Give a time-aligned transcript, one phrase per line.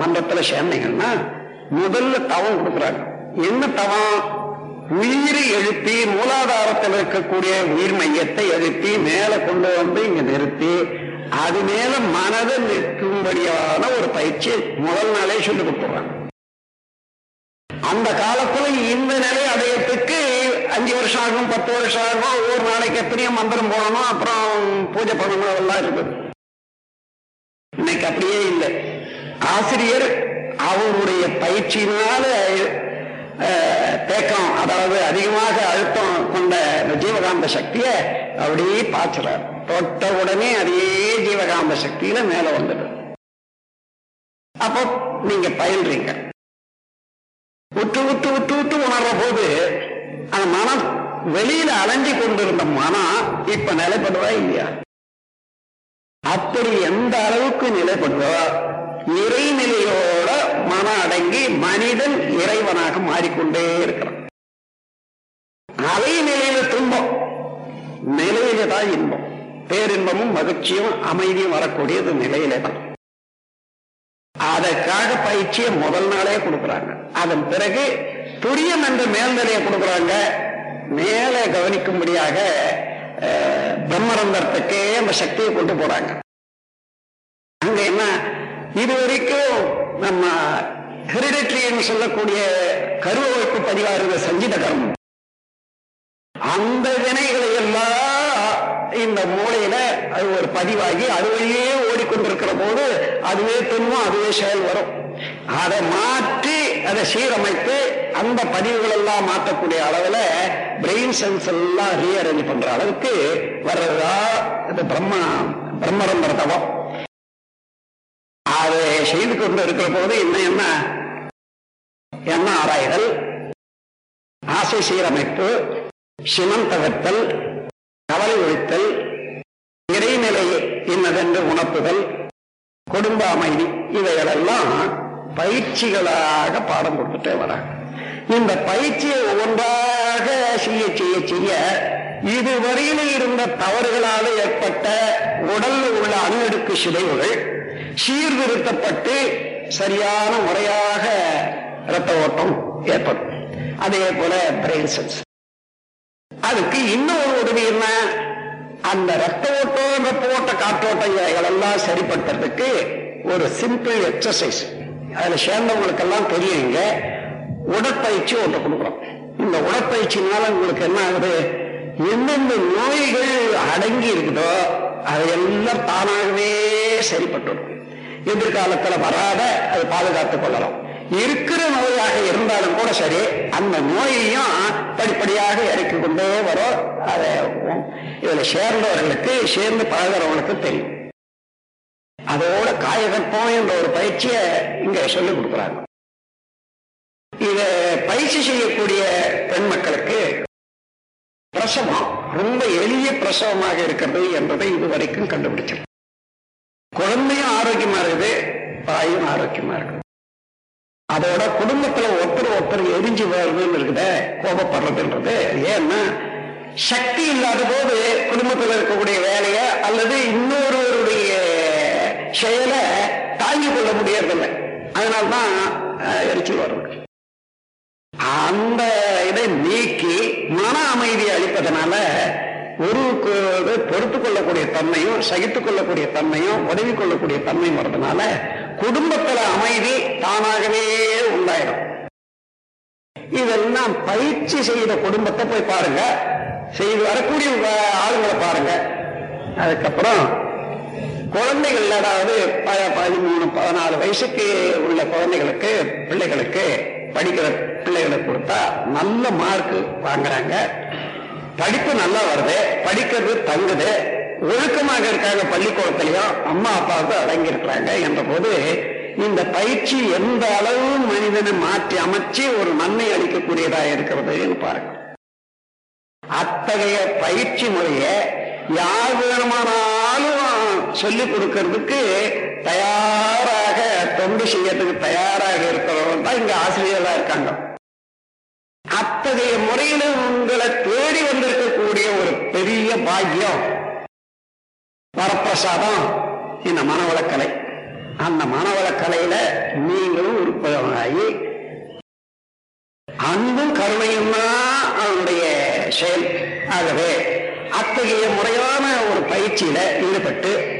[0.00, 1.10] மன்றத்துல சேர்ந்தீங்கன்னா
[1.78, 3.00] முதல்ல தவம் கொடுக்குறாங்க
[3.48, 4.20] என்ன தவம்?
[5.00, 10.72] உயிரை எழுப்பி மூலாதாரத்தில் இருக்கக்கூடிய உயிர் மையத்தை எழுப்பி மேல கொண்டு வந்து இங்க நிறுத்தி
[11.42, 16.08] அது மேல மனதை நிற்கும்படியான ஒரு பயிற்சி முதல் நாளே சொல்லி கொடுத்துறாங்க
[17.90, 20.18] அந்த காலத்துல இந்த நிலை அடையத்துக்கு
[20.76, 24.50] அஞ்சு வருஷம் ஆகும் பத்து வருஷம் ஆகும் ஒவ்வொரு நாளைக்கு எத்தனையோ மந்திரம் போடணும் அப்புறம்
[24.94, 26.12] பூஜை பண்ணணும் அதெல்லாம் இருக்குது.
[27.72, 28.70] இன்னைக்கு அப்படியே இல்லை.
[29.50, 30.08] ஆசிரியர்
[30.68, 32.24] அவருடைய பயிற்சியினால
[33.44, 37.94] அஹ், தேக்கம் அதாவது அதிகமாக அழுத்தம் கொண்ட இந்த ஜீவகாந்த சக்தியை
[38.38, 40.82] அப்படியே பாய்ச்சுறார் தொட்ட உடனே அதே
[41.24, 42.86] ஜீவகாந்த சக்தியில மேல வந்துடும்
[44.54, 44.80] அப்போ
[45.22, 46.10] நீங்க பயில்றீங்க.
[47.72, 49.44] உற்று உற்று உற்று உற்று உணர்ற போது
[50.30, 50.82] அந்த மனம்
[51.32, 53.14] வெளியில அலைஞ்சு கொண்டிருந்த மனம்
[53.48, 54.66] இப்ப நிலைப்படுவா இல்லையா?
[56.24, 58.34] அப்படி எந்த அளவுக்கு நிலைப்படுவா?
[59.08, 60.30] இறைநிலையோட
[60.70, 64.18] மனம் அடங்கி மனிதன் இறைவனாக மாறிக்கொண்டே இருக்கிறான்.
[65.92, 67.08] அலைநிலையில துன்பம்
[68.18, 69.24] நிலையில தான் இன்பம்.
[69.70, 72.78] பேரின்பமும் மகிழ்ச்சியும் அமைதியும் வரக்கூடியது நிலையில தான்.
[74.34, 76.90] அதற்காக பயிற்சியை முதல் நாளே கொடுக்குறாங்க.
[77.22, 77.84] அதன் பிறகு
[78.44, 80.12] துரியம் என்ற மேல்நிலையை கொடுக்குறாங்க.
[80.98, 82.36] மேலே கவனிக்கும்படியாக
[83.88, 86.10] பிரம்மரந்தத்துக்கே அந்த சக்தியை கொண்டு போறாங்க.
[87.60, 88.04] அங்க என்ன?
[88.74, 89.56] இது வரைக்கும்
[90.00, 90.24] நம்ம
[91.12, 92.40] ஹெரிடேட்டரின்னு சொல்லக்கூடிய
[93.04, 94.96] கருவமைப்பு பதிவா இருந்த சஞ்சித கர்மம்
[96.34, 97.98] அந்த வினைகளை எல்லாம்
[99.00, 99.74] இந்த மூளையில
[100.12, 102.84] அது ஒரு பதிவாகி அது வழியே ஓடிக்கொண்டிருக்கிற போது
[103.22, 104.88] அதுவே துன்பம் அதுவே செயல் வரும்.
[105.60, 107.76] அதை மாற்றி அதை சீரமைத்து
[108.20, 110.18] அந்த பதிவுகள் எல்லாம் மாற்றக்கூடிய அளவுல
[110.82, 113.12] பிரெயின் சென்ஸ் எல்லாம் ரீஅரேஞ்ச் பண்ற அளவுக்கு
[113.64, 114.14] வர்றதா
[114.70, 115.14] இந்த பிரம்ம
[115.82, 116.66] பிரம்மரம்பர தவம்
[119.04, 120.62] செய்து கொண்டு இருக்கிற போது என்ன என்ன?
[122.28, 123.08] என்ன ஆராய்தல்
[124.42, 125.48] ஆசை சீரமைப்பு
[126.24, 127.20] சினம் தவிர்த்தல்
[128.08, 128.88] கவலை ஒழித்தல்
[129.88, 130.46] இறைநிலை
[130.86, 132.02] இன்னதென்று உணர்த்துதல்
[132.86, 134.72] குடும்ப அமைதி இவைகளெல்லாம்
[135.36, 137.66] பயிற்சிகளாக பாடம் கொடுத்துட்டே வராங்க.
[138.28, 141.50] இந்த பயிற்சியை ஒவ்வொன்றாக செய்ய செய்ய செய்ய
[142.30, 144.86] இதுவரையில இருந்த தவறுகளால் ஏற்பட்ட
[145.46, 147.34] உடல் உள்ள அணுவடுக்கு சிதைவுகள்
[147.94, 149.14] சீர்திருத்தப்பட்டு
[149.68, 151.04] சரியான முறையாக
[151.88, 153.26] இரத்த ஓட்டம் ஏற்படும்.
[153.78, 155.20] அதே போல பிரெயின் செல்ஸ்
[156.42, 157.84] அதுக்கு இன்னொரு உதவி என்ன?
[158.82, 162.68] அந்த ரத்த ஓட்டம் ரத்த ஓட்ட காற்றோட்டம் இவைகளெல்லாம் சரிப்படுத்துறதுக்கு
[163.24, 164.60] ஒரு சிம்பிள் எக்ஸசைஸ்
[165.14, 166.78] அதுல சேர்ந்தவங்களுக்கெல்லாம் தெரியுங்க
[167.66, 168.98] உடற்பயிற்சி ஒன்று கொடுக்குறோம்
[169.38, 171.34] இந்த உடற்பயிற்சினால உங்களுக்கு என்ன ஆகுது?
[172.12, 174.52] எந்தெந்த நோய்கள் அடங்கி இருக்குதோ
[175.04, 176.50] அதையெல்லாம் தானாகவே
[177.10, 177.79] சரிப்பட்டுடும்.
[178.24, 179.40] எதிர்காலத்துல வராத
[179.72, 180.76] அதை பாதுகாத்துக் கொள்ளலாம்
[181.22, 183.20] இருக்கிற நோயாக இருந்தாலும் கூட சரி
[183.50, 184.54] அந்த நோயையும்
[184.96, 186.76] படிப்படியாக இறக்கி கொண்டே வரும்.
[187.12, 187.30] அதை
[188.22, 190.90] இதுல சேர்ந்தவர்களுக்கு சேர்ந்து பழகிறவங்களுக்கு தெரியும்.
[192.18, 194.42] அதோட காயகற்பம் என்ற ஒரு பயிற்சியை
[194.84, 195.78] இங்க சொல்லிக் கொடுக்குறாங்க.
[197.32, 197.60] இத
[198.06, 199.02] பயிற்சி செய்யக்கூடிய
[199.50, 200.18] பெண் மக்களுக்கு
[201.54, 205.88] பிரசவம் ரொம்ப எளிய பிரசவமாக இருக்கிறது என்பதை இதுவரைக்கும் கண்டுபிடிச்சிருக்கு
[206.98, 208.30] குழந்தையும் ஆரோக்கியமா இருக்குது
[208.86, 210.06] தாயும் ஆரோக்கியமா இருக்குது.
[211.08, 214.02] அதோட குடும்பத்துல ஒருத்தர் ஒருத்தர் எரிஞ்சு வருதுன்னு இருக்குத
[214.42, 215.34] கோபப்படுறதுன்றது.
[215.74, 216.00] ஏன்னா
[216.88, 217.96] சக்தி இல்லாத போது
[218.30, 221.30] குடும்பத்தில் இருக்கக்கூடிய வேலையை அல்லது இன்னொருவருடைய
[222.40, 222.82] செயலை
[223.42, 224.50] தாங்கிக் கொள்ள முடியறதில்லை.
[224.98, 225.56] அதனால்தான்
[226.32, 226.98] எரிச்சல் வருது
[228.42, 228.82] அந்த
[229.30, 230.16] இதை நீக்கி
[230.58, 231.94] மன அமைதியை அளிப்பதனால
[232.80, 233.18] ஒரு
[233.90, 238.20] பொறுத்து கொள்ளக்கூடிய தன்மையும் சகித்துக் கொள்ளக்கூடிய தன்மையும் உதவி கொள்ளக்கூடிய தன்மையும் வர்றதுனால
[238.80, 241.88] குடும்பத்துல அமைதி தானாகவே உண்டாயிடும்.
[243.30, 246.00] இதெல்லாம் பயிற்சி செய்த குடும்பத்தை போய் பாருங்க.
[246.72, 247.50] செய்து வரக்கூடிய
[248.04, 248.90] ஆளுங்களை பாருங்க.
[249.56, 250.48] அதுக்கப்புறம்
[251.30, 257.46] குழந்தைகள் அதாவது ப- பதிமூணு பதினாலு வயசுக்கு உள்ள குழந்தைகளுக்கு பிள்ளைகளுக்கு படிக்கிற
[257.84, 259.74] பிள்ளைகளுக்கு கொடுத்தா நல்ல மார்க்
[260.04, 260.54] வாங்குறாங்க.
[261.56, 262.59] படிப்பு நல்லா வருது.
[262.90, 263.90] படிக்கிறது தங்குது.
[264.50, 268.52] ஒழுக்கமாக இருக்காங்க பள்ளிக்கூடத்திலையும் அம்மா அப்பாவுக்கு அடங்கி இருக்கிறாங்க என்ற போது
[269.24, 274.90] இந்த பயிற்சி எந்த அளவு மனிதனை மாற்றி அமைச்சு ஒரு நன்மை அளிக்கக்கூடியதா இருக்கிறதுன்னு பாருங்க.
[276.22, 278.04] அத்தகைய பயிற்சி முறைய
[278.80, 280.46] யார் வேணுமானாலும்
[281.00, 282.00] சொல்லிக் கொடுக்கறதுக்கு
[282.68, 283.78] தயாராக
[284.20, 287.50] தொண்டு செய்யறதுக்கு தயாராக இருக்கிறவங்க தான் இங்க ஆசிரியர்களா இருக்காங்க.
[289.20, 293.60] அத்தகைய முறையில உங்களை தேடி வந்திருக்கக்கூடிய ஒரு பெரிய பாக்கியம்.
[295.16, 296.04] வரப்பிரசாதம்.
[296.66, 297.48] இந்த மனவளக்கலை.
[298.18, 299.34] அந்த மனவளக்கலையில
[299.74, 301.26] நீங்களும் உறுப்பினராகி
[303.18, 305.42] அன்பும் கருணையும் தான் அவனுடைய
[305.88, 306.26] செயல்.
[306.70, 307.10] ஆகவே
[307.70, 310.78] அத்தகைய முறையான ஒரு பயிற்சியில ஈடுபட்டு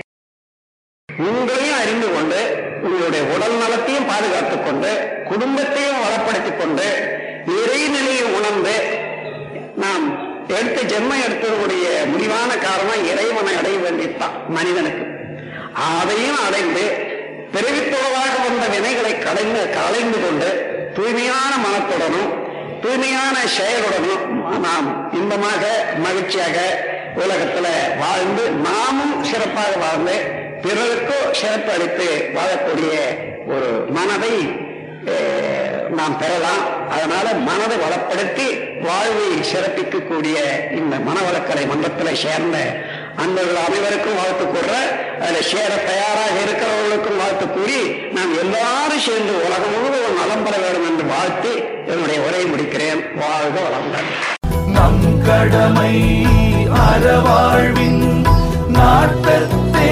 [1.13, 2.41] உங்களையும் அறிந்து கொண்டு
[2.83, 7.19] உங்களுடைய உடல் நலத்தையும் பாதுகாத்துக் கொண்டு குடும்பத்தையும் வளப்படுத்திக் கொண்டு
[7.57, 8.75] இறைநிலையை உணர்ந்து
[9.75, 10.05] நாம்
[10.59, 15.05] எடுத்த ஜென்மம் எடுத்ததுடைய முடிவான காரணம் இறைவனை அடைய வேண்டியதுதான் மனிதனுக்கு.
[15.91, 16.85] அதையும் அடைந்து
[17.55, 20.49] பிறவித்தொடராக வந்த வினைகளை கலைந்து கலைந்து கொண்டு
[20.97, 22.31] தூய்மையான மனத்துடனும்
[22.83, 24.25] தூய்மையான செயலுடனும்
[24.67, 25.63] நாம் இன்பமாக
[26.05, 26.59] மகிழ்ச்சியாக
[27.23, 27.67] உலகத்துல
[28.03, 30.17] வாழ்ந்து நாமும் சிறப்பாக வாழ்ந்து
[30.65, 32.95] பிறருக்கோ சிறப்பு அளித்து வாழக்கூடிய
[33.55, 34.35] ஒரு மனதை
[35.99, 36.65] நாம் பெறலாம்.
[36.95, 38.47] அதனால மனதை வளப்படுத்தி
[38.87, 40.37] வாழ்வை சிறப்பிக்கக்கூடிய
[40.79, 42.57] இந்த மனவளக்கலை மன்றத்தில் சேர்ந்த
[43.17, 44.71] அன்பர்கள் அனைவருக்கும் வாழ்த்து கூற
[45.21, 47.81] அதில் சேர தயாராக இருக்கிறவர்களுக்கும் வாழ்த்து கூறி
[48.17, 51.53] நாம் எல்லாரும் சேர்ந்து உலகம் முழுவதும் நலம் பெற வேண்டும் என்று வாழ்த்தி
[51.87, 53.03] என்னுடைய உரையை முடிக்கிறேன்.
[53.23, 54.11] வாழ்க வளமுடன்.
[54.77, 55.95] நம் கடமை
[56.85, 58.03] அறவாழ்வின்
[58.77, 59.91] நாட்டத்தே